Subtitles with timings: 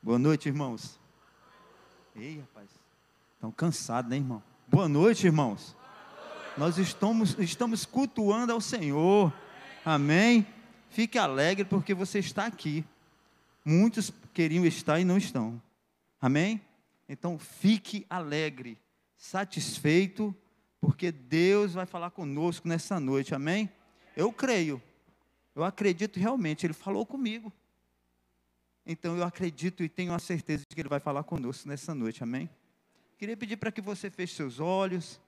[0.00, 0.98] Boa noite, irmãos.
[2.14, 2.70] Ei, rapaz,
[3.34, 4.40] estão cansados, né, irmão?
[4.68, 5.76] Boa noite, irmãos.
[6.56, 9.32] Nós estamos, estamos cultuando ao Senhor.
[9.84, 10.46] Amém.
[10.88, 12.84] Fique alegre porque você está aqui.
[13.64, 15.60] Muitos queriam estar e não estão.
[16.20, 16.60] Amém?
[17.08, 18.78] Então fique alegre,
[19.16, 20.34] satisfeito,
[20.80, 23.34] porque Deus vai falar conosco nessa noite.
[23.34, 23.68] Amém?
[24.16, 24.80] Eu creio.
[25.56, 27.52] Eu acredito realmente, Ele falou comigo.
[28.90, 32.22] Então eu acredito e tenho a certeza de que Ele vai falar conosco nessa noite,
[32.22, 32.48] amém?
[33.18, 35.20] Queria pedir para que você feche seus olhos,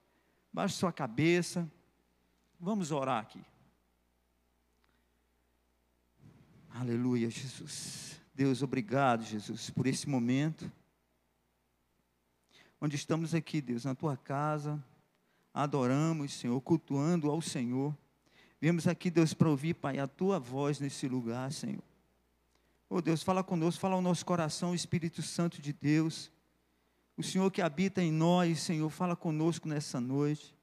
[0.50, 1.70] baixe sua cabeça,
[2.58, 3.44] vamos orar aqui.
[6.70, 8.18] Aleluia, Jesus.
[8.34, 10.72] Deus, obrigado, Jesus, por esse momento,
[12.80, 14.82] onde estamos aqui, Deus, na tua casa,
[15.52, 17.94] adoramos, Senhor, cultuando ao Senhor.
[18.58, 21.89] Viemos aqui, Deus, para ouvir, Pai, a tua voz nesse lugar, Senhor.
[22.92, 26.28] Oh Deus, fala conosco, fala ao nosso coração, Espírito Santo de Deus.
[27.16, 30.56] O Senhor que habita em nós, Senhor, fala conosco nessa noite.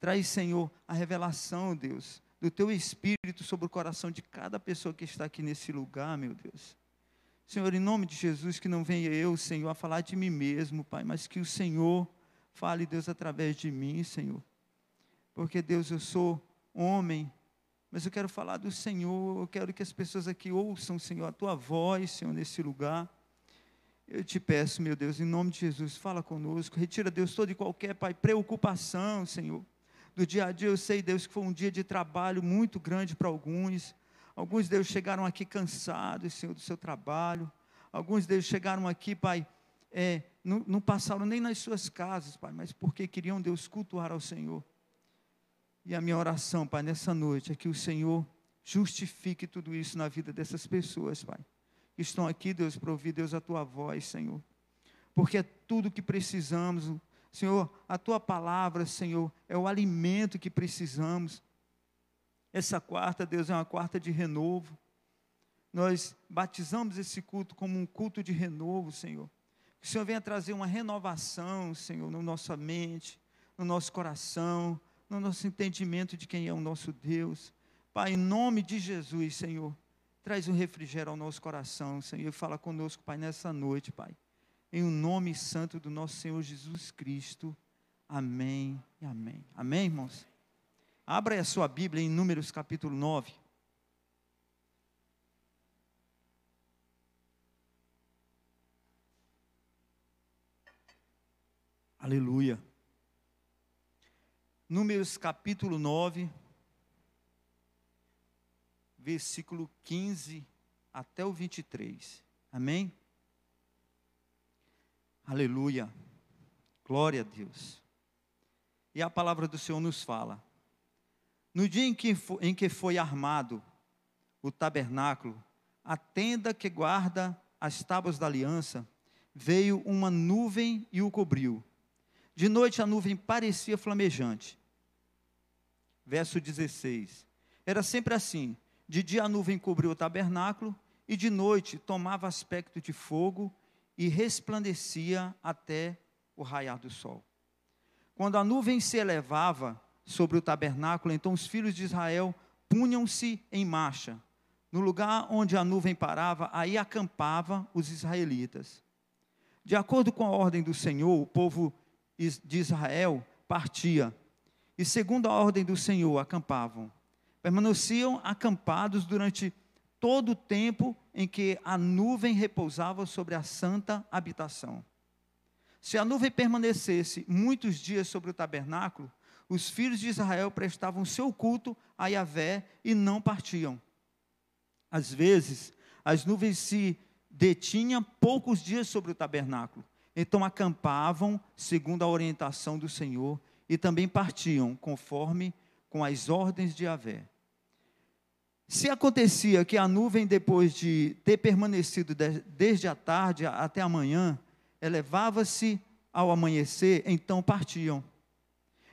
[0.00, 5.04] Traz, Senhor, a revelação, Deus, do teu Espírito sobre o coração de cada pessoa que
[5.04, 6.76] está aqui nesse lugar, meu Deus.
[7.46, 10.82] Senhor, em nome de Jesus, que não venha eu, Senhor, a falar de mim mesmo,
[10.82, 12.04] Pai, mas que o Senhor
[12.52, 14.42] fale, Deus, através de mim, Senhor.
[15.32, 16.44] Porque, Deus, eu sou
[16.74, 17.32] homem,
[17.94, 21.30] mas eu quero falar do Senhor, eu quero que as pessoas aqui ouçam, Senhor, a
[21.30, 23.08] tua voz, Senhor, nesse lugar.
[24.08, 27.54] Eu te peço, meu Deus, em nome de Jesus, fala conosco, retira, Deus, toda e
[27.54, 29.64] qualquer, Pai, preocupação, Senhor.
[30.12, 33.14] Do dia a dia, eu sei, Deus, que foi um dia de trabalho muito grande
[33.14, 33.94] para alguns.
[34.34, 37.48] Alguns, Deus, chegaram aqui cansados, Senhor, do seu trabalho.
[37.92, 39.46] Alguns, Deus, chegaram aqui, Pai,
[39.92, 44.18] é, não, não passaram nem nas suas casas, Pai, mas porque queriam, Deus, cultuar ao
[44.18, 44.64] Senhor.
[45.84, 48.26] E a minha oração, Pai, nessa noite é que o Senhor
[48.62, 51.38] justifique tudo isso na vida dessas pessoas, Pai.
[51.94, 54.42] Que estão aqui, Deus, para ouvir, Deus, a tua voz, Senhor.
[55.14, 56.90] Porque é tudo que precisamos,
[57.30, 61.42] Senhor, a tua palavra, Senhor, é o alimento que precisamos.
[62.52, 64.78] Essa quarta, Deus, é uma quarta de renovo.
[65.70, 69.28] Nós batizamos esse culto como um culto de renovo, Senhor.
[69.80, 73.20] Que o Senhor venha trazer uma renovação, Senhor, na nossa mente,
[73.58, 77.52] no nosso coração, no nosso entendimento de quem é o nosso Deus.
[77.92, 79.76] Pai, em nome de Jesus, Senhor,
[80.22, 84.16] traz um refrigério ao nosso coração, Senhor, e fala conosco, Pai, nessa noite, Pai.
[84.72, 87.56] Em o um nome santo do nosso Senhor Jesus Cristo.
[88.08, 89.44] Amém e amém.
[89.54, 90.26] Amém, irmãos?
[91.06, 93.32] Abra a sua Bíblia em Números capítulo 9.
[102.04, 102.58] Aleluia.
[104.68, 106.30] Números capítulo 9,
[108.96, 110.42] versículo 15
[110.90, 112.24] até o 23.
[112.50, 112.90] Amém?
[115.26, 115.92] Aleluia.
[116.82, 117.82] Glória a Deus.
[118.94, 120.42] E a palavra do Senhor nos fala:
[121.52, 123.62] No dia em que, foi, em que foi armado
[124.40, 125.44] o tabernáculo,
[125.84, 128.88] a tenda que guarda as tábuas da aliança,
[129.34, 131.62] veio uma nuvem e o cobriu.
[132.34, 134.58] De noite a nuvem parecia flamejante
[136.06, 137.26] verso 16.
[137.64, 138.56] Era sempre assim:
[138.88, 140.74] de dia a nuvem cobriu o tabernáculo,
[141.08, 143.52] e de noite tomava aspecto de fogo
[143.96, 145.98] e resplandecia até
[146.36, 147.24] o raiar do sol.
[148.14, 152.34] Quando a nuvem se elevava sobre o tabernáculo, então os filhos de Israel
[152.68, 154.18] punham-se em marcha.
[154.70, 158.82] No lugar onde a nuvem parava, aí acampavam os israelitas.
[159.64, 161.72] De acordo com a ordem do Senhor, o povo
[162.16, 164.14] de Israel partia
[164.76, 166.90] e, segundo a ordem do Senhor, acampavam.
[167.42, 169.52] Permaneciam acampados durante
[170.00, 174.84] todo o tempo em que a nuvem repousava sobre a santa habitação.
[175.80, 179.10] Se a nuvem permanecesse muitos dias sobre o tabernáculo,
[179.48, 183.80] os filhos de Israel prestavam seu culto a Yahvé e não partiam.
[184.90, 185.72] Às vezes,
[186.04, 186.98] as nuvens se
[187.30, 189.84] detinham poucos dias sobre o tabernáculo,
[190.16, 195.52] então acampavam segundo a orientação do Senhor e também partiam conforme
[195.88, 197.24] com as ordens de Avé.
[198.66, 202.14] Se acontecia que a nuvem, depois de ter permanecido
[202.46, 204.38] desde a tarde até a manhã,
[204.80, 205.80] elevava-se
[206.12, 208.02] ao amanhecer, então partiam.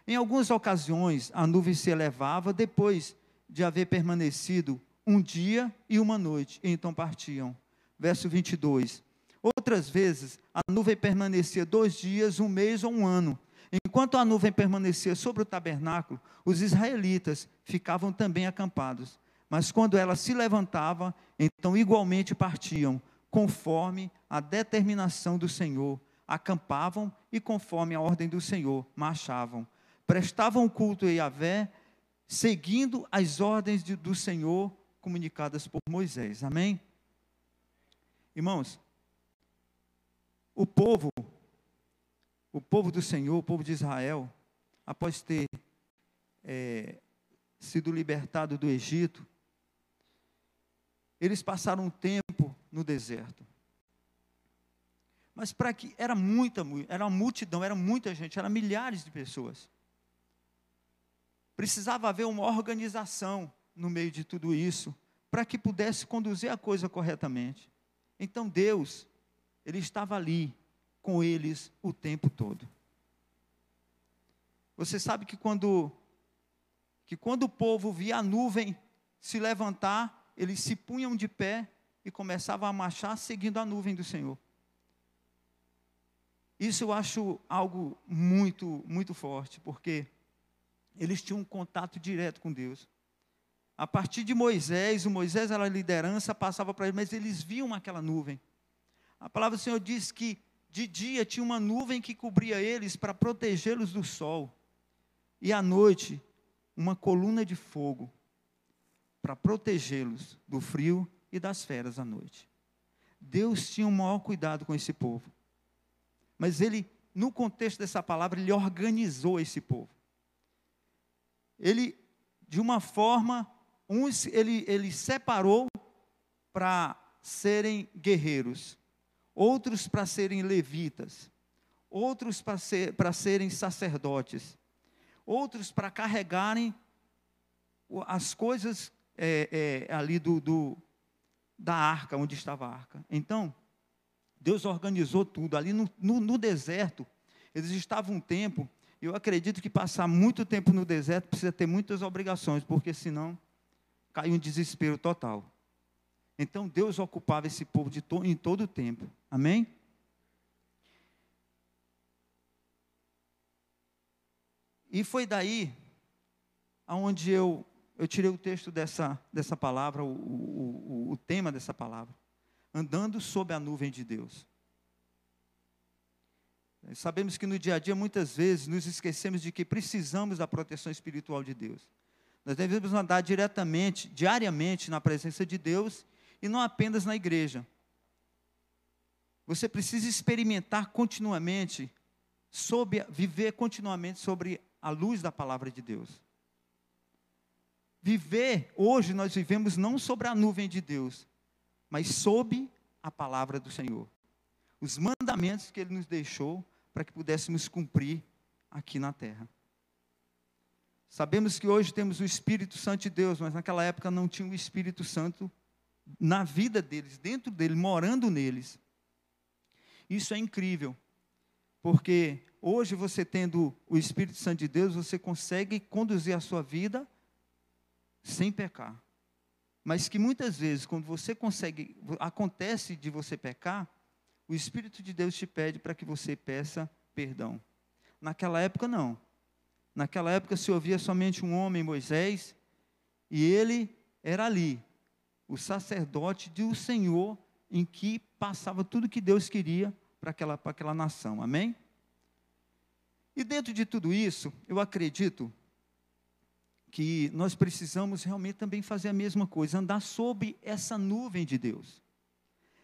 [0.07, 3.15] Em algumas ocasiões, a nuvem se elevava depois
[3.49, 7.55] de haver permanecido um dia e uma noite, então partiam.
[7.97, 9.03] Verso 22.
[9.41, 13.39] Outras vezes, a nuvem permanecia dois dias, um mês ou um ano,
[13.85, 19.17] Enquanto a nuvem permanecia sobre o tabernáculo, os israelitas ficavam também acampados.
[19.49, 27.39] Mas quando ela se levantava, então igualmente partiam, conforme a determinação do Senhor, acampavam e,
[27.39, 29.65] conforme a ordem do Senhor, marchavam.
[30.05, 31.71] Prestavam culto a Yahvé,
[32.27, 36.43] seguindo as ordens de, do Senhor comunicadas por Moisés.
[36.43, 36.79] Amém?
[38.35, 38.79] Irmãos,
[40.55, 41.09] o povo,
[42.51, 44.31] o povo do Senhor, o povo de Israel,
[44.85, 45.47] após ter
[46.43, 46.99] é,
[47.59, 49.25] sido libertado do Egito,
[51.19, 53.45] eles passaram um tempo no deserto.
[55.33, 59.69] Mas para que era muita, era uma multidão, era muita gente, era milhares de pessoas.
[61.55, 64.93] Precisava haver uma organização no meio de tudo isso,
[65.29, 67.71] para que pudesse conduzir a coisa corretamente.
[68.19, 69.07] Então Deus,
[69.65, 70.55] ele estava ali
[71.01, 72.67] com eles o tempo todo.
[74.77, 75.91] Você sabe que quando
[77.05, 78.75] que quando o povo via a nuvem
[79.19, 81.69] se levantar, eles se punham de pé
[82.05, 84.37] e começavam a marchar seguindo a nuvem do Senhor.
[86.59, 90.07] Isso eu acho algo muito, muito forte, porque
[90.95, 92.87] eles tinham um contato direto com Deus.
[93.77, 97.73] A partir de Moisés, o Moisés era a liderança, passava para eles, mas eles viam
[97.73, 98.39] aquela nuvem.
[99.21, 103.13] A palavra do Senhor diz que de dia tinha uma nuvem que cobria eles para
[103.13, 104.51] protegê-los do sol,
[105.39, 106.19] e à noite,
[106.75, 108.11] uma coluna de fogo
[109.21, 112.49] para protegê-los do frio e das feras à noite.
[113.19, 115.31] Deus tinha o maior cuidado com esse povo.
[116.35, 119.89] Mas ele, no contexto dessa palavra, ele organizou esse povo.
[121.59, 121.95] Ele,
[122.47, 123.47] de uma forma,
[123.87, 125.67] uns ele, ele separou
[126.51, 128.80] para serem guerreiros
[129.33, 131.31] outros para serem levitas,
[131.89, 134.57] outros para, ser, serem sacerdotes,
[135.25, 136.73] outros para carregarem
[138.07, 140.77] as coisas é, é, ali do, do,
[141.57, 143.03] da arca, onde estava a arca.
[143.09, 143.53] Então,
[144.39, 145.57] Deus organizou tudo.
[145.57, 147.05] Ali no, no, no deserto,
[147.53, 148.67] eles estavam um tempo,
[149.01, 153.37] eu acredito que passar muito tempo no deserto precisa ter muitas obrigações, porque senão
[154.13, 155.50] cai um desespero total.
[156.37, 159.09] Então Deus ocupava esse povo to, em todo o tempo.
[159.29, 159.67] Amém?
[164.89, 165.73] E foi daí
[166.85, 167.65] aonde eu,
[167.97, 172.13] eu tirei o texto dessa, dessa palavra, o, o, o tema dessa palavra.
[172.73, 174.45] Andando sob a nuvem de Deus.
[176.95, 180.91] Sabemos que no dia a dia, muitas vezes, nos esquecemos de que precisamos da proteção
[180.91, 181.87] espiritual de Deus.
[182.43, 186.05] Nós devemos andar diretamente, diariamente, na presença de Deus
[186.41, 187.65] e não apenas na igreja.
[189.45, 191.91] Você precisa experimentar continuamente,
[192.49, 196.21] sobre, viver continuamente sobre a luz da palavra de Deus.
[198.01, 201.27] Viver, hoje nós vivemos não sobre a nuvem de Deus,
[201.89, 202.69] mas sob
[203.03, 204.09] a palavra do Senhor.
[204.79, 208.23] Os mandamentos que Ele nos deixou para que pudéssemos cumprir
[208.69, 209.47] aqui na terra.
[211.07, 214.55] Sabemos que hoje temos o Espírito Santo de Deus, mas naquela época não tinha o
[214.55, 215.51] Espírito Santo
[216.19, 218.79] na vida deles, dentro deles, morando neles.
[220.09, 220.95] Isso é incrível,
[221.81, 227.07] porque hoje você tendo o Espírito Santo de Deus, você consegue conduzir a sua vida
[228.21, 229.01] sem pecar.
[229.83, 233.89] Mas que muitas vezes, quando você consegue, acontece de você pecar,
[234.47, 237.59] o Espírito de Deus te pede para que você peça perdão.
[238.19, 239.19] Naquela época, não.
[239.95, 242.55] Naquela época se ouvia somente um homem, Moisés,
[243.29, 243.89] e ele
[244.21, 244.83] era ali,
[245.51, 247.37] o sacerdote do Senhor,
[247.69, 251.41] em que passava tudo que Deus queria para aquela, para aquela nação.
[251.41, 251.75] Amém?
[253.35, 255.53] E dentro de tudo isso, eu acredito
[256.89, 262.01] que nós precisamos realmente também fazer a mesma coisa, andar sob essa nuvem de Deus.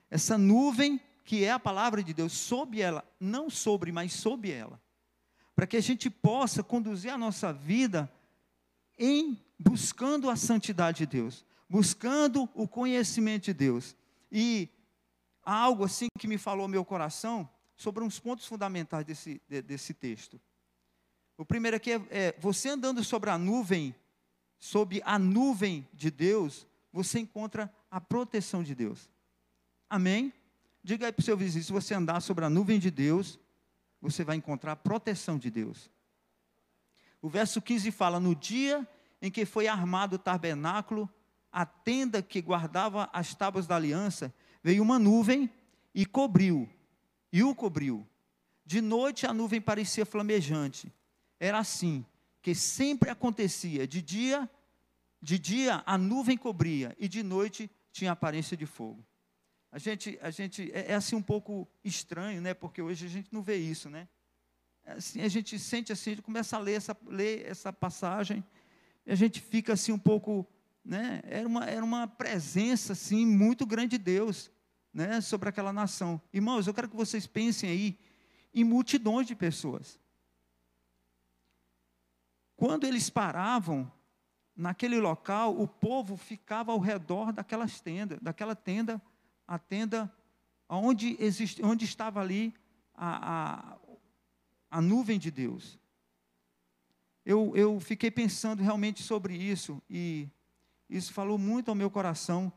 [0.10, 4.82] Essa nuvem que é a palavra de Deus, sob ela, não sobre, mas sob ela.
[5.56, 8.12] Para que a gente possa conduzir a nossa vida
[9.00, 13.96] em buscando a santidade de Deus buscando o conhecimento de Deus.
[14.32, 14.70] E
[15.44, 20.40] há algo assim que me falou meu coração sobre uns pontos fundamentais desse, desse texto.
[21.38, 23.96] O primeiro aqui é, é você andando sobre a nuvem,
[24.58, 29.10] sob a nuvem de Deus, você encontra a proteção de Deus.
[29.90, 30.34] Amém?
[30.84, 33.40] Diga aí para o seu vizinho: se você andar sobre a nuvem de Deus,
[34.02, 35.92] você vai encontrar a proteção de Deus.
[37.22, 38.88] O verso 15 fala: No dia
[39.22, 41.10] em que foi armado o tabernáculo,
[41.52, 45.50] a tenda que guardava as tábuas da aliança, veio uma nuvem
[45.94, 46.70] e cobriu,
[47.32, 48.08] e o cobriu.
[48.66, 50.92] De noite a nuvem parecia flamejante.
[51.40, 52.06] Era assim
[52.42, 53.88] que sempre acontecia.
[53.88, 54.50] De dia,
[55.22, 59.06] de dia a nuvem cobria e de noite tinha aparência de fogo.
[59.72, 62.54] A gente, a gente é, é, assim um pouco estranho, né?
[62.54, 64.08] Porque hoje a gente não vê isso, né?
[64.86, 68.44] É assim, a gente sente assim, a gente começa a ler essa, ler essa passagem,
[69.06, 70.48] e a gente fica assim um pouco,
[70.88, 71.22] né?
[71.26, 74.50] Era uma, era uma presença assim muito grande de Deus,
[74.94, 75.20] né?
[75.20, 76.22] Sobre aquela nação.
[76.32, 78.00] Irmãos, eu quero que vocês pensem aí
[78.54, 80.00] em multidões de pessoas.
[82.56, 83.92] Quando eles paravam
[84.56, 89.00] naquele local, o povo ficava ao redor daquelas tendas, daquela tenda,
[89.46, 90.12] a tenda
[90.70, 92.54] onde, existe, onde estava ali
[92.94, 93.78] a, a,
[94.72, 95.78] a nuvem de Deus.
[97.26, 100.30] Eu, eu fiquei pensando realmente sobre isso e
[100.90, 102.52] isso falou muito ao meu coração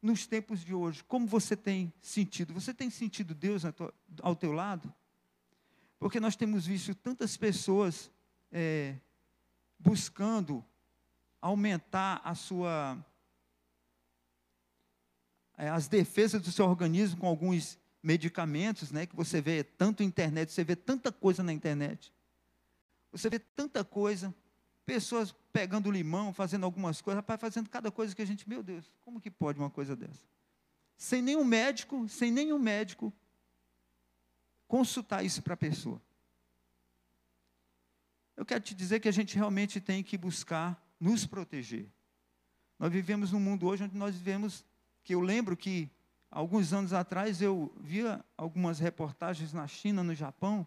[0.00, 1.02] nos tempos de hoje.
[1.04, 2.52] Como você tem sentido?
[2.54, 3.62] Você tem sentido Deus
[4.22, 4.92] ao teu lado?
[5.98, 8.10] Porque nós temos visto tantas pessoas
[8.52, 8.96] é,
[9.78, 10.64] buscando
[11.40, 12.98] aumentar a sua
[15.56, 20.08] é, as defesas do seu organismo com alguns medicamentos, né, que você vê tanto na
[20.08, 22.12] internet, você vê tanta coisa na internet.
[23.10, 24.32] Você vê tanta coisa,
[24.88, 28.90] pessoas pegando limão, fazendo algumas coisas, rapaz, fazendo cada coisa que a gente, meu Deus,
[29.02, 30.24] como que pode uma coisa dessa?
[30.96, 33.12] Sem nenhum médico, sem nenhum médico
[34.66, 36.00] consultar isso para a pessoa.
[38.34, 41.86] Eu quero te dizer que a gente realmente tem que buscar nos proteger.
[42.78, 44.64] Nós vivemos num mundo hoje onde nós vivemos,
[45.04, 45.90] que eu lembro que
[46.30, 50.66] alguns anos atrás eu via algumas reportagens na China, no Japão,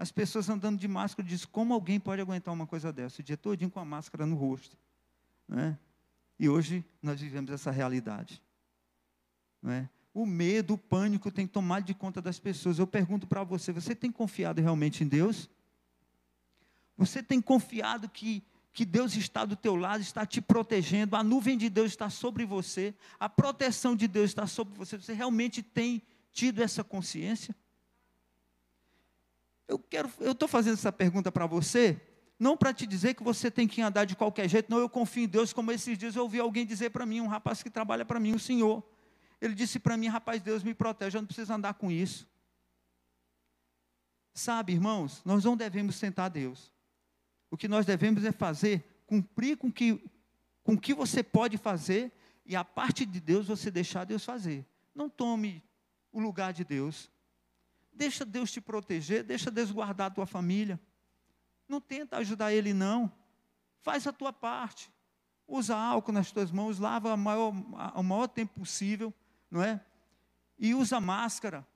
[0.00, 3.36] as pessoas andando de máscara, diz como alguém pode aguentar uma coisa dessa, o dia
[3.36, 4.74] todinho com a máscara no rosto.
[5.46, 5.78] Né?
[6.38, 8.42] E hoje nós vivemos essa realidade.
[9.62, 9.90] Né?
[10.14, 12.78] O medo, o pânico tem tomado de conta das pessoas.
[12.78, 15.50] Eu pergunto para você, você tem confiado realmente em Deus?
[16.96, 18.42] Você tem confiado que
[18.72, 22.46] que Deus está do teu lado, está te protegendo, a nuvem de Deus está sobre
[22.46, 24.96] você, a proteção de Deus está sobre você.
[24.96, 26.00] Você realmente tem
[26.32, 27.52] tido essa consciência?
[29.70, 32.00] Eu quero, eu estou fazendo essa pergunta para você,
[32.36, 35.22] não para te dizer que você tem que andar de qualquer jeito, não, eu confio
[35.22, 38.04] em Deus, como esses dias eu ouvi alguém dizer para mim, um rapaz que trabalha
[38.04, 38.82] para mim, um senhor.
[39.40, 42.28] Ele disse para mim, rapaz, Deus me protege, eu não preciso andar com isso.
[44.34, 46.72] Sabe, irmãos, nós não devemos sentar a Deus.
[47.48, 50.02] O que nós devemos é fazer, cumprir com que,
[50.64, 52.10] com que você pode fazer
[52.44, 54.66] e a parte de Deus você deixar Deus fazer.
[54.92, 55.62] Não tome
[56.10, 57.08] o lugar de Deus.
[57.92, 60.80] Deixa Deus te proteger, deixa Deus guardar a tua família.
[61.68, 63.12] Não tenta ajudar Ele, não.
[63.80, 64.90] Faz a tua parte.
[65.46, 67.52] Usa álcool nas tuas mãos, lava o maior,
[67.94, 69.12] o maior tempo possível,
[69.50, 69.84] não é?
[70.58, 71.66] E usa máscara.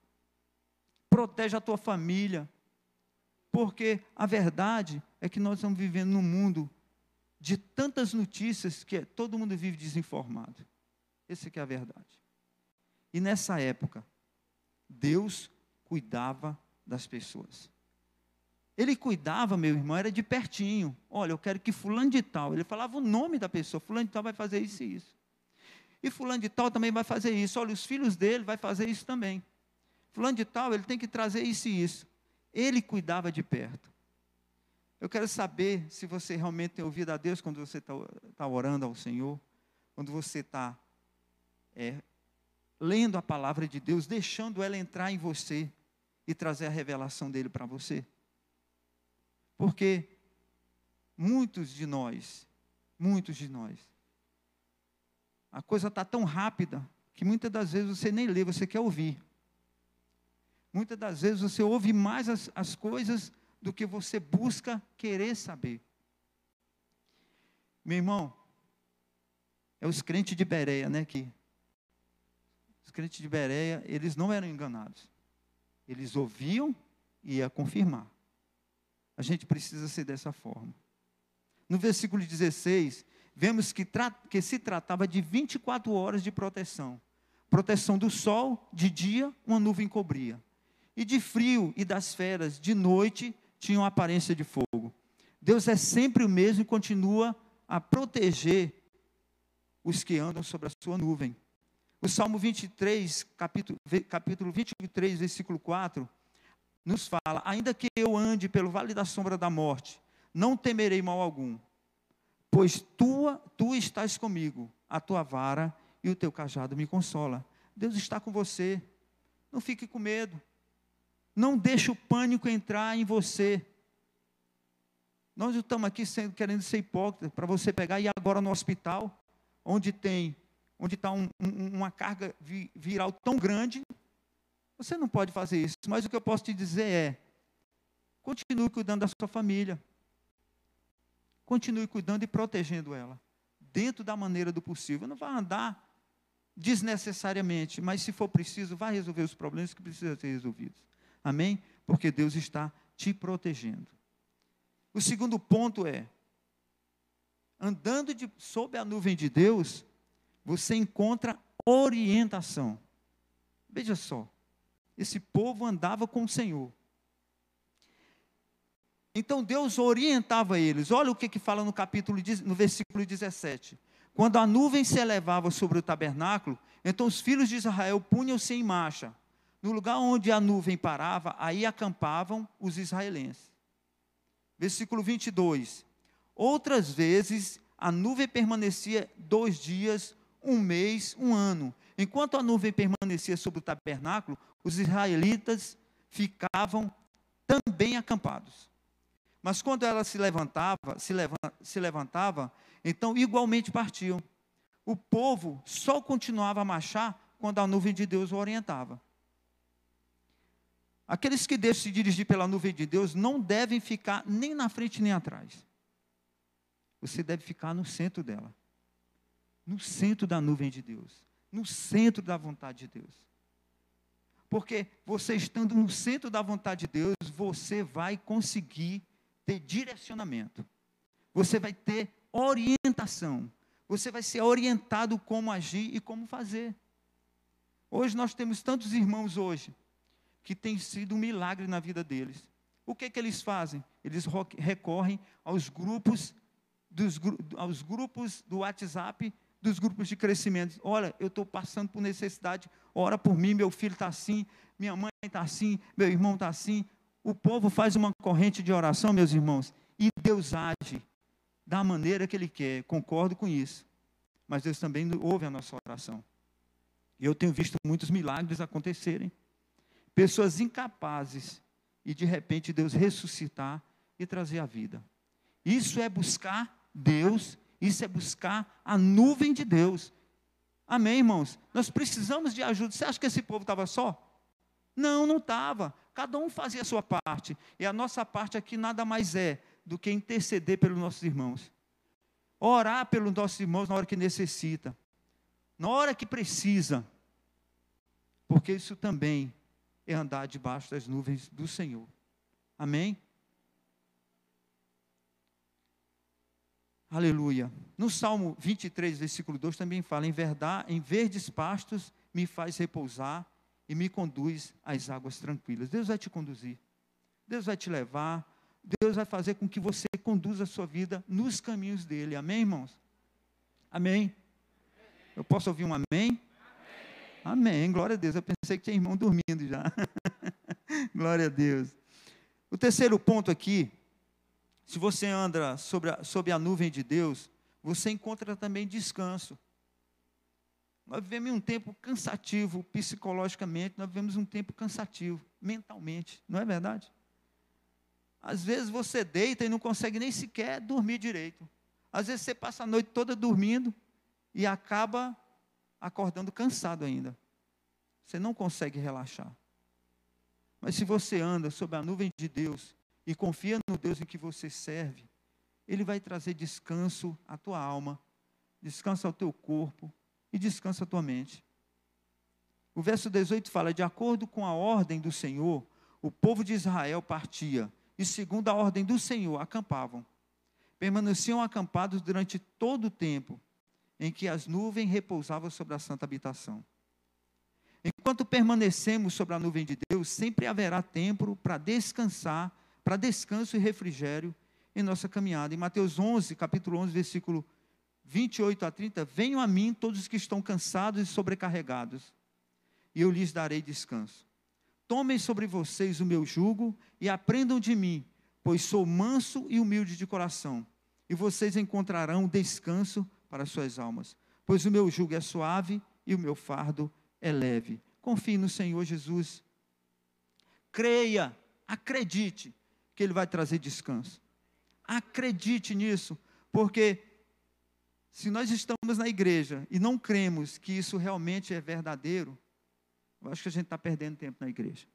[1.10, 2.48] Protege a tua família.
[3.50, 6.68] Porque a verdade é que nós estamos vivendo num mundo
[7.38, 10.66] de tantas notícias que todo mundo vive desinformado.
[11.28, 12.20] Essa é a verdade.
[13.12, 14.04] E nessa época,
[14.88, 15.50] Deus
[15.94, 17.70] cuidava das pessoas.
[18.76, 20.96] Ele cuidava, meu irmão, era de pertinho.
[21.08, 22.52] Olha, eu quero que fulano de tal.
[22.52, 23.80] Ele falava o nome da pessoa.
[23.80, 25.16] Fulano de tal vai fazer isso e isso.
[26.02, 27.60] E fulano de tal também vai fazer isso.
[27.60, 29.40] Olha, os filhos dele vai fazer isso também.
[30.12, 32.04] Fulano de tal, ele tem que trazer isso e isso.
[32.52, 33.88] Ele cuidava de perto.
[35.00, 37.94] Eu quero saber se você realmente tem ouvido a Deus quando você está
[38.36, 39.38] tá orando ao Senhor,
[39.94, 40.76] quando você está
[41.76, 42.02] é,
[42.80, 45.70] lendo a palavra de Deus, deixando ela entrar em você
[46.26, 48.04] e trazer a revelação dele para você.
[49.56, 50.08] Porque
[51.16, 52.46] muitos de nós,
[52.98, 53.78] muitos de nós,
[55.50, 59.22] a coisa está tão rápida que muitas das vezes você nem lê, você quer ouvir.
[60.72, 65.80] Muitas das vezes você ouve mais as, as coisas do que você busca querer saber.
[67.84, 68.36] Meu irmão,
[69.80, 71.04] é os crentes de Bereia, né?
[71.04, 71.32] Que
[72.84, 75.13] os crentes de Bereia, eles não eram enganados.
[75.86, 76.74] Eles ouviam
[77.22, 78.10] e ia confirmar.
[79.16, 80.74] A gente precisa ser dessa forma.
[81.68, 83.86] No versículo 16, vemos que,
[84.28, 87.00] que se tratava de 24 horas de proteção.
[87.48, 90.42] Proteção do sol, de dia, uma nuvem cobria
[90.96, 94.94] e de frio e das feras, de noite, tinham aparência de fogo.
[95.40, 97.36] Deus é sempre o mesmo e continua
[97.66, 98.72] a proteger
[99.82, 101.36] os que andam sobre a sua nuvem.
[102.04, 103.80] O Salmo 23, capítulo,
[104.10, 106.06] capítulo 23, versículo 4,
[106.84, 109.98] nos fala: Ainda que eu ande pelo vale da sombra da morte,
[110.34, 111.58] não temerei mal algum,
[112.50, 117.42] pois tua, tu estás comigo, a tua vara e o teu cajado me consola.
[117.74, 118.82] Deus está com você,
[119.50, 120.38] não fique com medo.
[121.34, 123.64] Não deixe o pânico entrar em você.
[125.34, 129.24] Nós estamos aqui sendo, querendo ser hipócritas para você pegar e ir agora no hospital,
[129.64, 130.36] onde tem
[130.78, 132.34] onde está um, um, uma carga
[132.74, 133.82] viral tão grande,
[134.76, 135.76] você não pode fazer isso.
[135.88, 137.20] Mas o que eu posso te dizer é:
[138.22, 139.80] continue cuidando da sua família.
[141.46, 143.20] Continue cuidando e protegendo ela,
[143.60, 145.06] dentro da maneira do possível.
[145.06, 145.84] Não vai andar
[146.56, 150.82] desnecessariamente, mas se for preciso, vai resolver os problemas que precisam ser resolvidos.
[151.22, 151.62] Amém?
[151.86, 153.86] Porque Deus está te protegendo.
[154.92, 156.08] O segundo ponto é:
[157.60, 159.84] andando de, sob a nuvem de Deus,
[160.44, 162.78] você encontra orientação.
[163.68, 164.28] Veja só,
[164.96, 166.72] esse povo andava com o Senhor.
[169.14, 170.90] Então Deus orientava eles.
[170.90, 173.78] Olha o que, que fala no capítulo, no versículo 17.
[174.12, 178.62] Quando a nuvem se elevava sobre o tabernáculo, então os filhos de Israel punham-se em
[178.62, 179.14] marcha.
[179.62, 183.50] No lugar onde a nuvem parava, aí acampavam os israelenses.
[184.58, 185.84] Versículo 22.
[186.34, 191.74] Outras vezes a nuvem permanecia dois dias, um mês, um ano.
[191.96, 195.76] Enquanto a nuvem permanecia sobre o tabernáculo, os israelitas
[196.10, 196.92] ficavam
[197.46, 198.68] também acampados.
[199.42, 201.12] Mas quando ela se levantava, se,
[201.62, 202.52] se levantava,
[202.84, 204.22] então igualmente partiam.
[204.86, 209.00] O povo só continuava a marchar quando a nuvem de Deus o orientava.
[211.06, 215.02] Aqueles que deixam se dirigir pela nuvem de Deus não devem ficar nem na frente
[215.02, 215.66] nem atrás.
[217.00, 218.54] Você deve ficar no centro dela.
[219.66, 221.24] No centro da nuvem de Deus.
[221.50, 223.14] No centro da vontade de Deus.
[224.48, 229.02] Porque você estando no centro da vontade de Deus, você vai conseguir
[229.44, 230.64] ter direcionamento.
[231.32, 233.50] Você vai ter orientação.
[233.88, 236.74] Você vai ser orientado como agir e como fazer.
[237.90, 239.74] Hoje nós temos tantos irmãos hoje
[240.42, 242.48] que tem sido um milagre na vida deles.
[242.86, 243.82] O que, que eles fazem?
[244.02, 244.26] Eles
[244.58, 246.34] recorrem aos grupos,
[246.90, 247.20] dos,
[247.56, 249.32] aos grupos do WhatsApp,
[249.64, 250.78] dos grupos de crescimento.
[250.84, 254.46] Olha, eu estou passando por necessidade, ora por mim, meu filho está assim,
[254.78, 256.84] minha mãe está assim, meu irmão está assim.
[257.22, 261.02] O povo faz uma corrente de oração, meus irmãos, e Deus age
[261.66, 262.84] da maneira que Ele quer.
[262.84, 263.86] Concordo com isso.
[264.46, 266.22] Mas Deus também ouve a nossa oração.
[267.18, 269.32] Eu tenho visto muitos milagres acontecerem.
[270.14, 271.62] Pessoas incapazes
[272.04, 273.82] e de repente Deus ressuscitar
[274.18, 275.02] e trazer a vida.
[275.64, 280.12] Isso é buscar Deus, isso é buscar a nuvem de Deus.
[280.86, 281.58] Amém, irmãos?
[281.72, 282.92] Nós precisamos de ajuda.
[282.92, 284.20] Você acha que esse povo estava só?
[284.94, 285.94] Não, não estava.
[286.14, 287.56] Cada um fazia a sua parte.
[287.78, 291.72] E a nossa parte aqui nada mais é do que interceder pelos nossos irmãos.
[292.60, 294.96] Orar pelos nossos irmãos na hora que necessita.
[295.78, 297.06] Na hora que precisa.
[298.46, 299.52] Porque isso também
[300.06, 302.06] é andar debaixo das nuvens do Senhor.
[302.78, 303.16] Amém?
[307.14, 307.70] Aleluia.
[307.96, 313.46] No Salmo 23, versículo 2 também fala: em verdade, em verdes pastos me faz repousar
[313.88, 315.88] e me conduz às águas tranquilas.
[315.88, 316.76] Deus vai te conduzir.
[317.46, 318.44] Deus vai te levar.
[319.00, 322.34] Deus vai fazer com que você conduza a sua vida nos caminhos dele.
[322.34, 322.98] Amém, irmãos?
[323.92, 324.34] Amém.
[325.36, 326.40] Eu posso ouvir um amém?
[327.44, 327.92] Amém.
[327.92, 328.34] Glória a Deus.
[328.34, 329.84] Eu pensei que tinha irmão dormindo já.
[331.14, 331.94] Glória a Deus.
[332.72, 333.88] O terceiro ponto aqui,
[334.86, 337.50] se você anda sobre a, sobre a nuvem de Deus,
[337.82, 339.58] você encontra também descanso.
[341.06, 347.12] Nós vivemos um tempo cansativo psicologicamente, nós vivemos um tempo cansativo mentalmente, não é verdade?
[348.40, 351.68] Às vezes você deita e não consegue nem sequer dormir direito.
[352.12, 353.92] Às vezes você passa a noite toda dormindo
[354.54, 355.36] e acaba
[356.00, 357.36] acordando cansado ainda.
[358.26, 359.54] Você não consegue relaxar.
[360.80, 362.94] Mas se você anda sob a nuvem de Deus
[363.26, 365.28] e confia no Deus em que você serve,
[365.86, 368.18] Ele vai trazer descanso à tua alma,
[368.80, 370.12] descanso ao teu corpo
[370.52, 371.64] e descanso à tua mente.
[372.94, 375.86] O verso 18 fala: De acordo com a ordem do Senhor,
[376.22, 380.24] o povo de Israel partia, e segundo a ordem do Senhor, acampavam.
[380.98, 383.60] Permaneciam acampados durante todo o tempo
[384.18, 386.84] em que as nuvens repousavam sobre a santa habitação.
[388.04, 392.72] Enquanto permanecemos sobre a nuvem de Deus, sempre haverá tempo para descansar,
[393.04, 394.54] para descanso e refrigério
[394.96, 395.74] em nossa caminhada.
[395.74, 397.64] Em Mateus 11, capítulo 11, versículo
[398.24, 402.32] 28 a 30, venham a mim todos os que estão cansados e sobrecarregados,
[403.14, 404.46] e eu lhes darei descanso.
[405.06, 408.24] Tomem sobre vocês o meu jugo e aprendam de mim,
[408.62, 410.86] pois sou manso e humilde de coração,
[411.28, 414.34] e vocês encontrarão descanso para suas almas.
[414.64, 418.00] Pois o meu jugo é suave e o meu fardo é leve.
[418.22, 419.62] Confie no Senhor Jesus.
[420.90, 421.54] Creia,
[421.86, 422.74] acredite
[423.14, 424.42] que Ele vai trazer descanso.
[425.04, 426.38] Acredite nisso,
[426.72, 427.22] porque
[428.36, 432.58] Se nós estamos na igreja e não cremos que isso realmente é verdadeiro,
[433.40, 435.06] eu acho que a gente está perdendo tempo na igreja.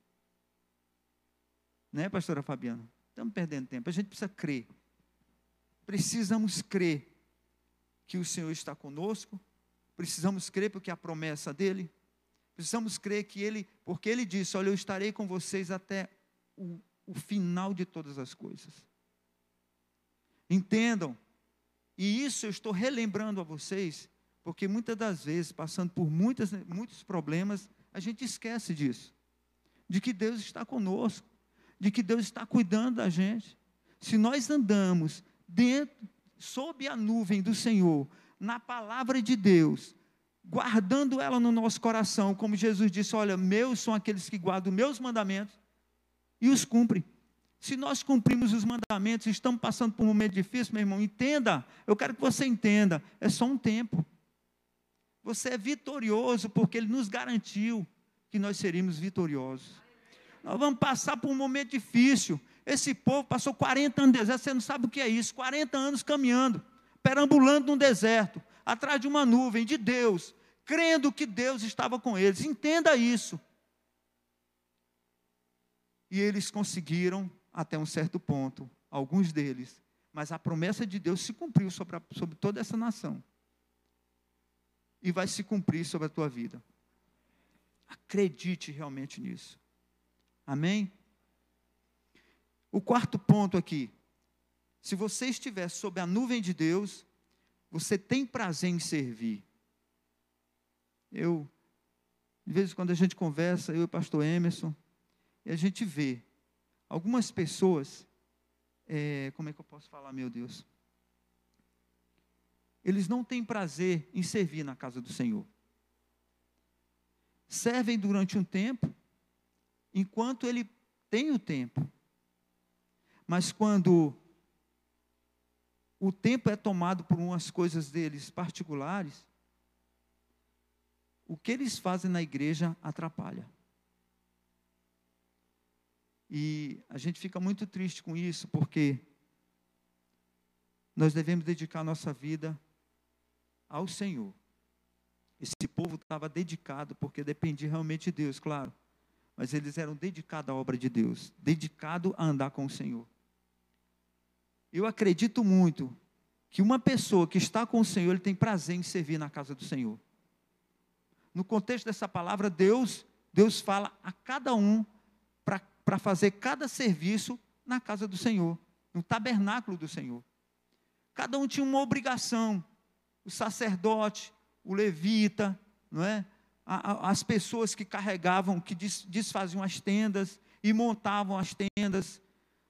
[1.92, 2.90] Né, pastora Fabiana?
[3.10, 3.90] Estamos perdendo tempo.
[3.90, 4.66] A gente precisa crer.
[5.86, 7.14] Precisamos crer
[8.08, 9.38] que o Senhor está conosco.
[9.98, 11.92] Precisamos crer porque é a promessa dele.
[12.56, 16.08] Precisamos crer que ele, porque ele disse: Olha, eu estarei com vocês até
[16.56, 18.86] o, o final de todas as coisas.
[20.48, 21.18] Entendam,
[21.98, 24.08] e isso eu estou relembrando a vocês,
[24.44, 29.12] porque muitas das vezes, passando por muitas, muitos problemas, a gente esquece disso.
[29.90, 31.28] De que Deus está conosco,
[31.80, 33.58] de que Deus está cuidando da gente.
[34.00, 35.98] Se nós andamos dentro,
[36.38, 38.08] sob a nuvem do Senhor,
[38.40, 39.96] na palavra de Deus,
[40.46, 45.00] guardando ela no nosso coração, como Jesus disse: Olha, meus são aqueles que guardam meus
[45.00, 45.60] mandamentos
[46.40, 47.04] e os cumprem.
[47.60, 51.96] Se nós cumprimos os mandamentos, estamos passando por um momento difícil, meu irmão, entenda, eu
[51.96, 54.06] quero que você entenda, é só um tempo.
[55.24, 57.86] Você é vitorioso porque Ele nos garantiu
[58.32, 59.76] que nós seríamos vitoriosos.
[60.42, 62.40] Nós vamos passar por um momento difícil.
[62.66, 65.78] Esse povo passou 40 anos no deserto, você não sabe o que é isso 40
[65.78, 66.64] anos caminhando,
[67.04, 72.46] perambulando no deserto, atrás de uma nuvem de Deus, crendo que Deus estava com eles.
[72.46, 73.40] Entenda isso.
[76.10, 81.34] E eles conseguiram até um certo ponto, alguns deles, mas a promessa de Deus se
[81.34, 83.24] cumpriu sobre, a, sobre toda essa nação.
[85.02, 86.64] E vai se cumprir sobre a tua vida.
[87.88, 89.60] Acredite realmente nisso.
[90.46, 90.92] Amém?
[92.72, 93.92] O quarto ponto aqui.
[94.82, 97.06] Se você estiver sob a nuvem de Deus,
[97.72, 99.44] você tem prazer em servir.
[101.12, 101.50] Eu,
[102.46, 104.74] de vez em quando a gente conversa, eu e o pastor Emerson,
[105.46, 106.22] e a gente vê
[106.88, 108.08] algumas pessoas,
[108.86, 110.66] é, como é que eu posso falar, meu Deus?
[112.84, 115.46] Eles não têm prazer em servir na casa do Senhor.
[117.48, 118.94] Servem durante um tempo,
[119.94, 120.70] enquanto ele
[121.10, 121.88] tem o tempo.
[123.28, 124.16] Mas quando
[126.00, 129.26] o tempo é tomado por umas coisas deles particulares,
[131.26, 133.48] o que eles fazem na igreja atrapalha.
[136.30, 139.00] E a gente fica muito triste com isso, porque
[140.96, 142.60] nós devemos dedicar nossa vida
[143.68, 144.34] ao Senhor.
[145.40, 148.74] Esse povo estava dedicado, porque dependia realmente de Deus, claro.
[149.36, 153.08] Mas eles eram dedicados à obra de Deus, dedicados a andar com o Senhor.
[154.72, 155.96] Eu acredito muito
[156.50, 159.56] que uma pessoa que está com o Senhor, ele tem prazer em servir na casa
[159.56, 160.00] do Senhor.
[161.34, 164.86] No contexto dessa palavra, Deus, Deus fala a cada um
[165.90, 168.56] para fazer cada serviço na casa do Senhor,
[168.94, 170.24] no tabernáculo do Senhor.
[171.16, 172.64] Cada um tinha uma obrigação.
[173.26, 174.32] O sacerdote,
[174.64, 176.24] o levita, não é?
[176.64, 182.22] As pessoas que carregavam, que desfaziam as tendas e montavam as tendas.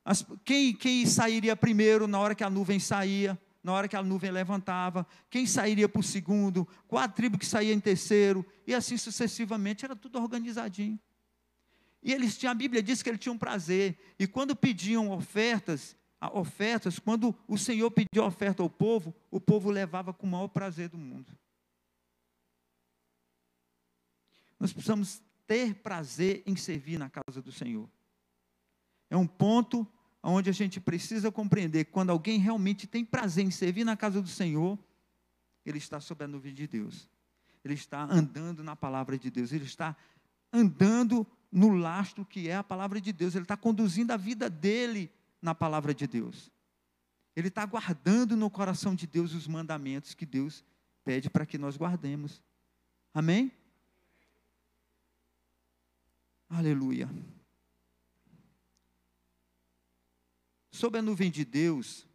[0.05, 4.01] As, quem, quem sairia primeiro na hora que a nuvem saía, na hora que a
[4.01, 8.95] nuvem levantava, quem sairia o segundo, qual a tribo que saía em terceiro, e assim
[8.95, 10.97] sucessivamente, era tudo organizadinho.
[12.01, 13.97] E eles tinham, a Bíblia diz que eles tinham prazer.
[14.17, 15.97] E quando pediam ofertas,
[16.33, 20.89] ofertas, quando o Senhor pediu oferta ao povo, o povo levava com o maior prazer
[20.89, 21.37] do mundo.
[24.59, 27.89] Nós precisamos ter prazer em servir na casa do Senhor.
[29.09, 29.87] É um ponto
[30.21, 34.21] onde a gente precisa compreender que quando alguém realmente tem prazer em servir na casa
[34.21, 34.77] do Senhor,
[35.65, 37.09] ele está sob a nuvem de Deus.
[37.63, 39.95] Ele está andando na palavra de Deus, ele está
[40.51, 45.11] andando no lastro que é a palavra de Deus, ele está conduzindo a vida dele
[45.41, 46.51] na palavra de Deus.
[47.35, 50.63] Ele está guardando no coração de Deus os mandamentos que Deus
[51.03, 52.41] pede para que nós guardemos.
[53.13, 53.51] Amém?
[56.49, 57.09] Aleluia.
[60.71, 62.07] Sob a nuvem de Deus,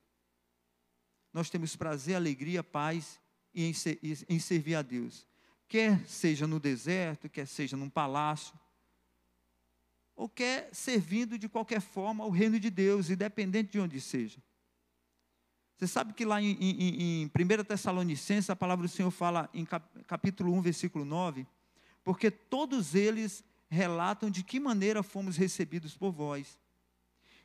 [1.32, 3.20] nós temos prazer, alegria, paz
[3.54, 3.72] em,
[4.28, 5.26] em servir a Deus.
[5.68, 8.54] Quer seja no deserto, quer seja num palácio,
[10.16, 14.42] ou quer servindo de qualquer forma ao reino de Deus, independente de onde seja.
[15.76, 19.66] Você sabe que lá em, em, em 1 Tessalonicenses, a palavra do Senhor fala em
[20.06, 21.46] capítulo 1, versículo 9,
[22.04, 26.58] porque todos eles relatam de que maneira fomos recebidos por vós,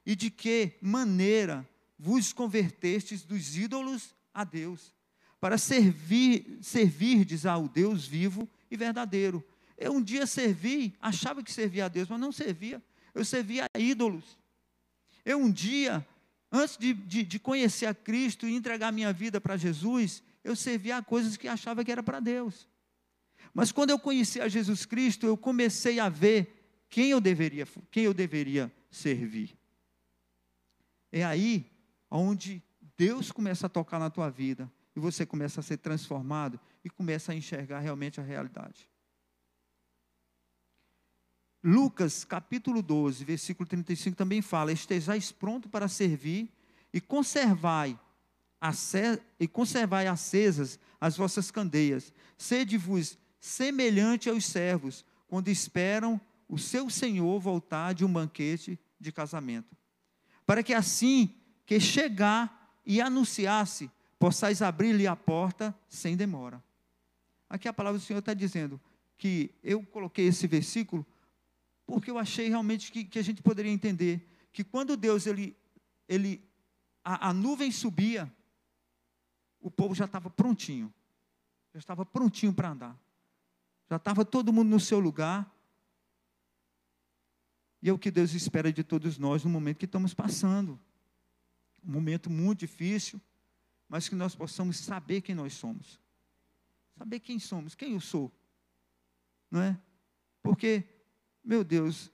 [0.05, 4.93] e de que maneira vos convertestes dos ídolos a Deus,
[5.39, 9.43] para servir, servirdes ao Deus vivo e verdadeiro,
[9.79, 12.83] eu um dia servi, achava que servia a Deus, mas não servia.
[13.15, 14.37] Eu servia a ídolos.
[15.23, 16.05] Eu um dia,
[16.51, 20.97] antes de, de, de conhecer a Cristo e entregar minha vida para Jesus, eu servia
[20.97, 22.67] a coisas que achava que era para Deus.
[23.53, 28.03] Mas quando eu conheci a Jesus Cristo, eu comecei a ver quem eu deveria, quem
[28.03, 29.57] eu deveria servir.
[31.09, 31.71] É aí
[32.11, 32.61] onde
[32.97, 37.31] Deus começa a tocar na tua vida e você começa a ser transformado e começa
[37.31, 38.89] a enxergar realmente a realidade.
[41.63, 46.49] Lucas capítulo 12, versículo 35 também fala: Estejais pronto para servir
[46.93, 47.99] e conservai
[49.39, 52.13] e conservai acesas as vossas candeias.
[52.37, 59.75] Sede-vos semelhante aos servos, quando esperam o seu senhor voltar de um banquete de casamento.
[60.45, 66.63] Para que assim que chegar e anunciasse, possais abrir-lhe a porta sem demora.
[67.49, 68.79] Aqui a palavra do Senhor está dizendo
[69.17, 71.05] que eu coloquei esse versículo
[71.89, 75.57] porque eu achei realmente que, que a gente poderia entender que quando Deus, ele,
[76.07, 76.47] ele
[77.03, 78.31] a, a nuvem subia,
[79.59, 80.93] o povo já estava prontinho,
[81.73, 82.99] já estava prontinho para andar,
[83.89, 85.51] já estava todo mundo no seu lugar,
[87.81, 90.79] e é o que Deus espera de todos nós no momento que estamos passando.
[91.83, 93.19] Um momento muito difícil,
[93.87, 95.99] mas que nós possamos saber quem nós somos.
[96.97, 98.31] Saber quem somos, quem eu sou.
[99.49, 99.79] Não é?
[100.43, 100.83] Porque,
[101.49, 102.11] meu Deus,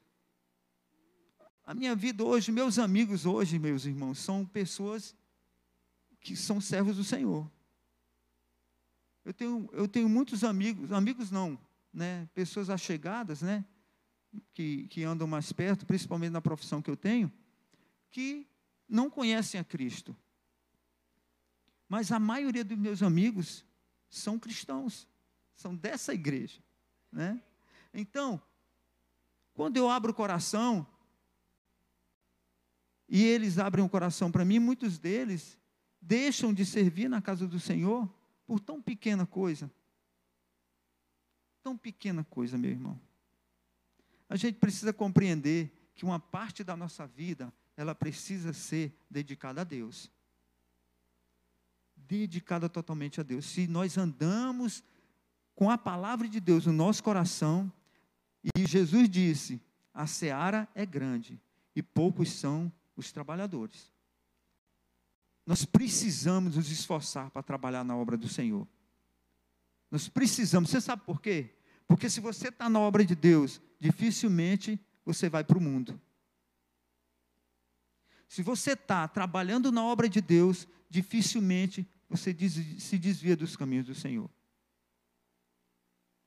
[1.65, 5.13] a minha vida hoje, meus amigos hoje, meus irmãos, são pessoas
[6.21, 7.51] que são servos do Senhor.
[9.25, 11.59] Eu tenho, eu tenho muitos amigos, amigos não,
[11.91, 12.29] né?
[12.33, 13.65] Pessoas achegadas, né?
[14.53, 17.29] que, que andam mais perto, principalmente na profissão que eu tenho,
[18.11, 18.47] que
[18.87, 20.15] não conhecem a Cristo.
[21.89, 23.65] Mas a maioria dos meus amigos
[24.09, 25.05] são cristãos,
[25.57, 26.63] são dessa igreja.
[27.11, 27.43] Né?
[27.93, 28.41] Então,
[29.55, 30.85] quando eu abro o coração,
[33.07, 35.57] e eles abrem o coração para mim, muitos deles
[36.01, 38.07] deixam de servir na casa do Senhor
[38.45, 39.71] por tão pequena coisa.
[41.63, 42.99] Tão pequena coisa, meu irmão.
[44.27, 49.63] A gente precisa compreender que uma parte da nossa vida, ela precisa ser dedicada a
[49.63, 50.11] Deus.
[51.95, 53.45] Dedicada totalmente a Deus.
[53.45, 54.83] Se nós andamos
[55.55, 57.71] com a palavra de Deus no nosso coração,
[58.53, 59.61] e Jesus disse:
[59.93, 61.39] a seara é grande
[61.75, 63.91] e poucos são os trabalhadores.
[65.45, 68.67] Nós precisamos nos esforçar para trabalhar na obra do Senhor.
[69.89, 71.55] Nós precisamos, você sabe por quê?
[71.87, 75.99] Porque se você está na obra de Deus, dificilmente você vai para o mundo.
[78.27, 82.35] Se você está trabalhando na obra de Deus, dificilmente você
[82.79, 84.29] se desvia dos caminhos do Senhor.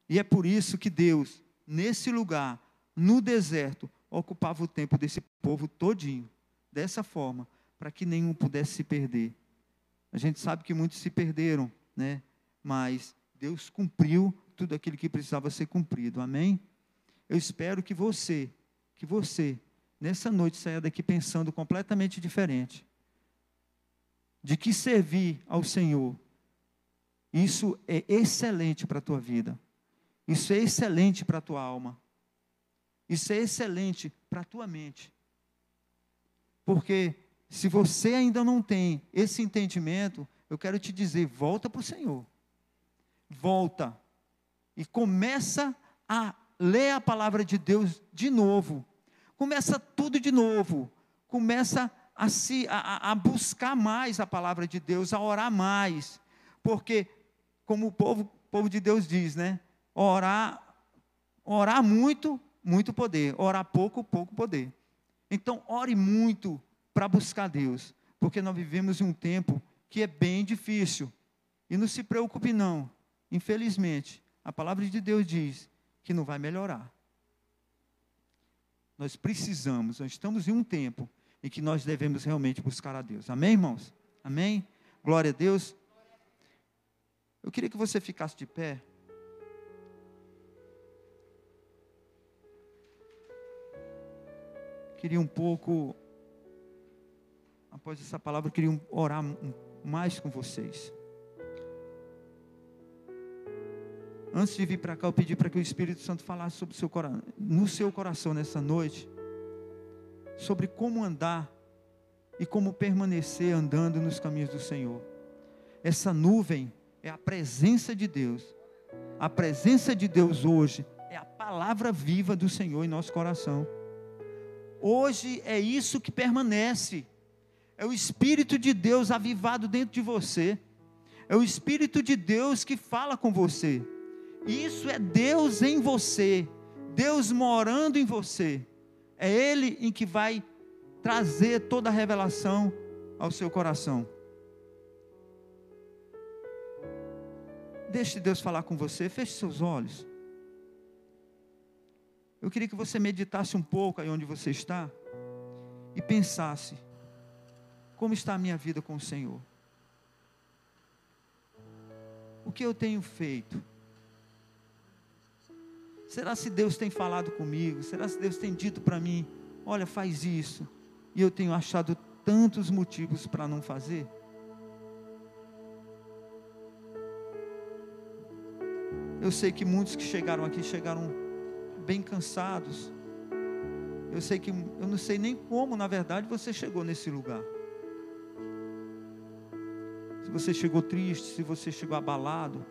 [0.09, 2.59] E é por isso que Deus, nesse lugar,
[2.97, 6.29] no deserto, ocupava o tempo desse povo todinho,
[6.73, 7.47] dessa forma,
[7.79, 9.35] para que nenhum pudesse se perder.
[10.11, 12.23] A gente sabe que muitos se perderam, né?
[12.63, 16.21] Mas Deus cumpriu tudo aquilo que precisava ser cumprido.
[16.21, 16.59] Amém?
[17.29, 18.51] Eu espero que você,
[18.95, 19.59] que você,
[20.01, 22.85] nessa noite saia daqui pensando completamente diferente.
[24.43, 26.19] De que servir ao Senhor,
[27.33, 29.59] isso é excelente para a tua vida.
[30.29, 31.99] Isso é excelente para a tua alma.
[33.09, 35.11] Isso é excelente para a tua mente.
[36.67, 37.15] Porque
[37.49, 42.27] se você ainda não tem esse entendimento, eu quero te dizer, volta para o Senhor.
[43.31, 43.99] Volta
[44.77, 45.75] e começa
[46.07, 48.85] a lê a palavra de Deus de novo,
[49.37, 50.91] começa tudo de novo,
[51.27, 56.21] começa a, se, a, a buscar mais a palavra de Deus, a orar mais,
[56.63, 57.07] porque,
[57.65, 59.61] como o povo, povo de Deus diz, né?
[60.01, 60.63] Orar,
[61.45, 64.73] orar muito, muito poder, orar pouco, pouco poder.
[65.29, 66.63] Então, ore muito
[66.95, 71.13] para buscar Deus, porque nós vivemos em um tempo que é bem difícil.
[71.69, 72.89] E não se preocupe, não.
[73.29, 75.69] Infelizmente, a palavra de Deus diz
[76.05, 76.93] que não vai melhorar.
[78.97, 81.09] Nós precisamos, nós estamos em um tempo
[81.43, 83.29] em que nós devemos realmente buscar a Deus.
[83.29, 83.93] Amém, irmãos?
[84.23, 84.65] Amém?
[85.03, 85.75] Glória a Deus.
[87.43, 88.81] Eu queria que você ficasse de pé.
[94.99, 95.95] Queria um pouco,
[97.71, 99.25] após essa palavra, queria orar
[99.85, 100.93] mais com vocês.
[104.35, 106.91] Antes de vir para cá, eu pedi para que o Espírito Santo falasse sobre seu
[107.39, 109.09] no seu coração nessa noite,
[110.37, 111.49] sobre como andar
[112.39, 115.01] e como permanecer andando nos caminhos do Senhor.
[115.83, 116.73] Essa nuvem
[117.05, 118.45] é a presença de Deus.
[119.21, 123.65] A presença de Deus hoje é a palavra viva do Senhor em nosso coração.
[124.81, 127.07] Hoje é isso que permanece.
[127.77, 130.59] É o Espírito de Deus avivado dentro de você
[131.29, 133.83] É o Espírito de Deus que fala com você.
[134.47, 136.49] Isso é Deus em você,
[136.95, 138.67] Deus morando em você.
[139.19, 140.43] É Ele em que vai
[141.03, 142.73] trazer toda a revelação
[143.19, 144.09] ao seu coração.
[147.91, 150.08] Deixe Deus falar com você, feche seus olhos.
[152.41, 154.91] Eu queria que você meditasse um pouco aí onde você está
[155.95, 156.77] e pensasse:
[157.97, 159.41] como está a minha vida com o Senhor?
[162.45, 163.63] O que eu tenho feito?
[166.09, 167.83] Será se Deus tem falado comigo?
[167.83, 169.27] Será se Deus tem dito para mim:
[169.67, 170.67] olha, faz isso?
[171.15, 174.07] E eu tenho achado tantos motivos para não fazer?
[179.21, 181.28] Eu sei que muitos que chegaram aqui chegaram
[181.89, 182.93] bem cansados.
[184.13, 187.43] Eu sei que eu não sei nem como, na verdade, você chegou nesse lugar.
[190.23, 192.63] Se você chegou triste, se você chegou abalado,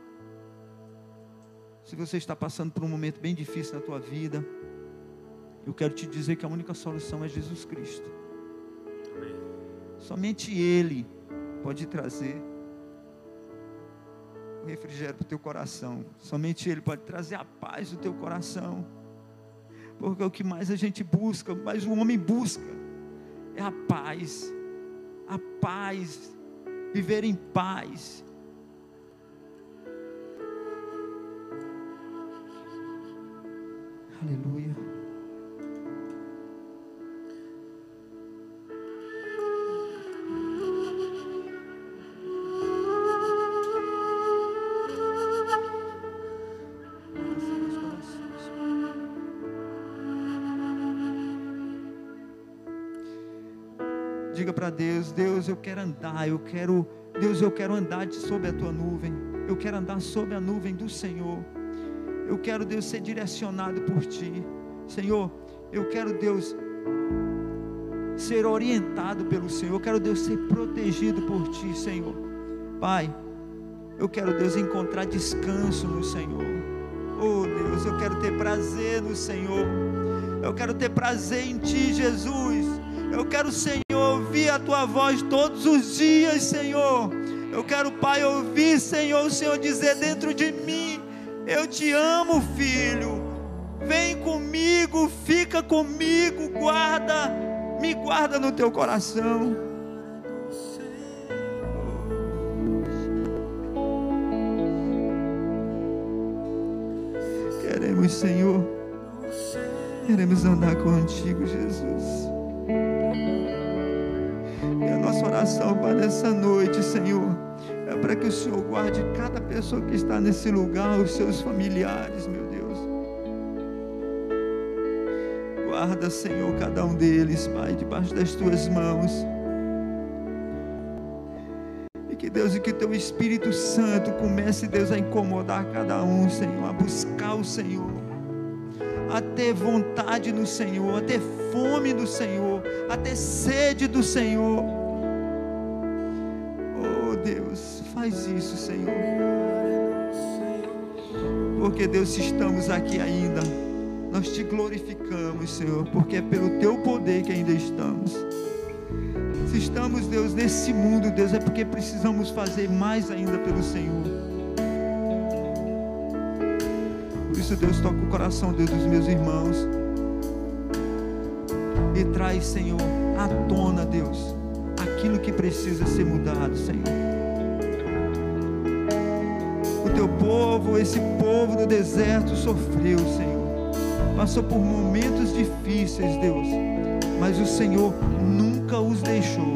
[1.83, 4.45] se você está passando por um momento bem difícil na tua vida,
[5.65, 8.07] eu quero te dizer que a única solução é Jesus Cristo.
[9.15, 9.35] Amém.
[9.97, 11.07] Somente Ele
[11.63, 12.39] pode trazer
[14.67, 16.05] refrigério para o teu coração.
[16.19, 18.85] Somente Ele pode trazer a paz do teu coração.
[19.99, 22.63] Porque o que mais a gente busca, mais o homem busca,
[23.55, 24.53] é a paz.
[25.27, 26.35] A paz.
[26.93, 28.23] Viver em paz.
[34.21, 34.86] Aleluia.
[55.47, 56.87] Eu quero andar, eu quero,
[57.19, 59.13] Deus, eu quero andar sob a tua nuvem.
[59.47, 61.39] Eu quero andar sob a nuvem do Senhor.
[62.27, 64.43] Eu quero, Deus, ser direcionado por ti.
[64.87, 65.31] Senhor,
[65.71, 66.55] eu quero, Deus,
[68.17, 69.75] ser orientado pelo Senhor.
[69.75, 72.15] Eu quero, Deus, ser protegido por ti, Senhor.
[72.81, 73.13] Pai,
[73.97, 76.45] eu quero, Deus, encontrar descanso no Senhor.
[77.19, 79.65] Oh, Deus, eu quero ter prazer no Senhor.
[80.43, 82.65] Eu quero ter prazer em ti, Jesus.
[83.11, 83.81] Eu quero, Senhor,
[84.37, 87.09] ouvir a tua voz todos os dias, Senhor.
[87.51, 91.01] Eu quero, Pai, ouvir, Senhor, o Senhor dizer dentro de mim:
[91.47, 93.25] Eu te amo, filho.
[93.81, 97.31] Vem comigo, fica comigo, guarda,
[97.79, 99.55] me guarda no teu coração.
[107.61, 108.67] Queremos, Senhor,
[110.05, 112.26] queremos andar contigo, Jesus.
[114.87, 117.37] E a nossa oração para essa noite, Senhor,
[117.87, 122.25] é para que o Senhor guarde cada pessoa que está nesse lugar, os seus familiares,
[122.25, 122.77] meu Deus.
[125.67, 129.11] Guarda, Senhor, cada um deles, Pai, debaixo das tuas mãos.
[132.09, 136.63] E que Deus e que teu Espírito Santo comece, Deus, a incomodar cada um, Senhor,
[136.65, 138.06] a buscar o Senhor
[139.09, 141.19] a ter vontade no Senhor, a ter
[141.51, 144.63] fome do Senhor, a ter sede do Senhor.
[146.79, 148.93] Oh Deus, faz isso, Senhor.
[151.59, 153.41] Porque Deus, se estamos aqui ainda,
[154.11, 158.13] nós te glorificamos, Senhor, porque é pelo teu poder que ainda estamos.
[159.51, 164.16] Se estamos, Deus, nesse mundo, Deus, é porque precisamos fazer mais ainda pelo Senhor.
[167.47, 169.55] Isso, Deus, toca o coração, Deus, dos meus irmãos.
[171.95, 172.81] E traz, Senhor,
[173.17, 174.35] à tona, Deus,
[174.77, 176.83] aquilo que precisa ser mudado, Senhor.
[179.85, 183.47] O teu povo, esse povo do deserto sofreu, Senhor.
[184.17, 186.47] Passou por momentos difíceis, Deus.
[187.17, 189.53] Mas o Senhor nunca os deixou.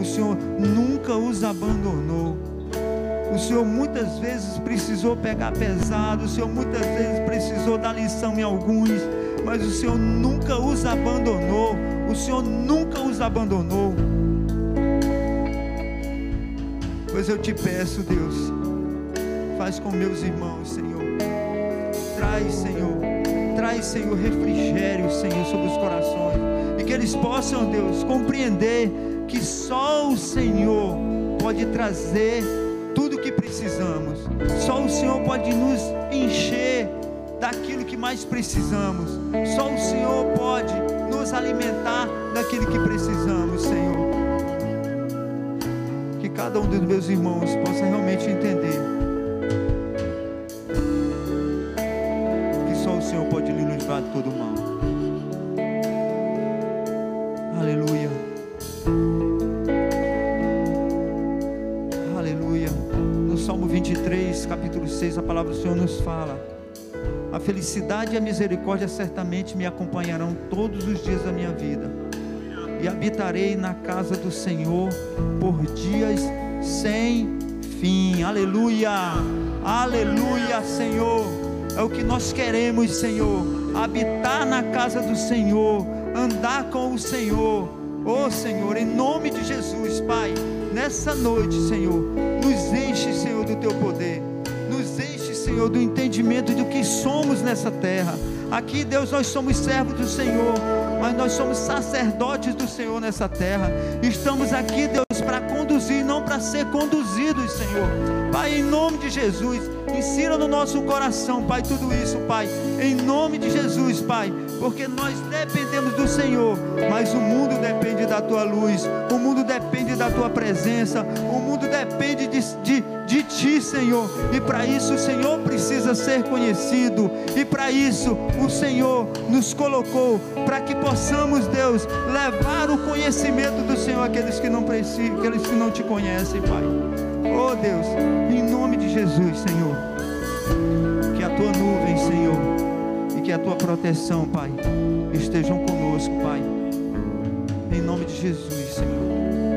[0.00, 2.53] O Senhor nunca os abandonou.
[3.34, 8.42] O Senhor muitas vezes precisou pegar pesado, o Senhor muitas vezes precisou dar lição em
[8.42, 8.90] alguns,
[9.44, 11.74] mas o Senhor nunca os abandonou.
[12.08, 13.92] O Senhor nunca os abandonou.
[17.10, 18.52] Pois eu te peço, Deus,
[19.58, 21.02] faz com meus irmãos, Senhor.
[22.16, 22.98] Traz, Senhor,
[23.56, 26.38] traz, Senhor, refrigério, Senhor, sobre os corações.
[26.78, 28.92] E que eles possam, Deus, compreender
[29.26, 30.96] que só o Senhor
[31.40, 32.63] pode trazer
[33.64, 34.18] precisamos.
[34.66, 35.80] Só o Senhor pode nos
[36.12, 36.88] encher
[37.40, 39.10] daquilo que mais precisamos.
[39.56, 40.74] Só o Senhor pode
[41.10, 43.96] nos alimentar daquilo que precisamos, Senhor.
[46.20, 48.78] Que cada um dos meus irmãos possa realmente entender
[52.68, 54.53] que só o Senhor pode lhe livrar de todo mal.
[65.04, 66.40] 16, a palavra do Senhor nos fala:
[67.32, 71.90] A felicidade e a misericórdia certamente me acompanharão todos os dias da minha vida,
[72.80, 74.88] e habitarei na casa do Senhor
[75.40, 76.20] por dias
[76.62, 77.38] sem
[77.80, 78.22] fim.
[78.22, 78.90] Aleluia!
[79.62, 81.26] Aleluia, Senhor!
[81.76, 83.44] É o que nós queremos, Senhor.
[83.74, 85.84] Habitar na casa do Senhor,
[86.14, 87.68] andar com o Senhor.
[88.06, 90.34] Oh, Senhor, em nome de Jesus, Pai,
[90.72, 92.00] nessa noite, Senhor,
[92.44, 94.33] nos enche, Senhor, do teu poder.
[95.44, 98.14] Senhor, do entendimento do que somos nessa terra.
[98.50, 100.54] Aqui, Deus, nós somos servos do Senhor,
[101.00, 103.70] mas nós somos sacerdotes do Senhor nessa terra.
[104.02, 107.88] Estamos aqui, Deus, para conduzir, não para ser conduzidos, Senhor.
[108.32, 109.60] Pai, em nome de Jesus,
[109.94, 112.48] ensina no nosso coração, Pai, tudo isso, Pai,
[112.80, 116.58] em nome de Jesus, Pai, porque nós dependemos do Senhor,
[116.90, 121.38] mas o mundo depende da tua luz, o mundo depende da tua presença, o
[121.84, 127.44] depende de, de, de ti, Senhor, e para isso o Senhor precisa ser conhecido, e
[127.44, 134.02] para isso o Senhor nos colocou, para que possamos, Deus, levar o conhecimento do Senhor
[134.02, 136.64] àqueles que não precisam, aqueles que não te conhecem, Pai.
[137.24, 137.86] Oh Deus,
[138.30, 139.76] em nome de Jesus, Senhor,
[141.16, 144.50] que a tua nuvem, Senhor, e que a tua proteção, Pai,
[145.12, 146.42] estejam conosco, Pai.
[147.72, 149.53] Em nome de Jesus, Senhor.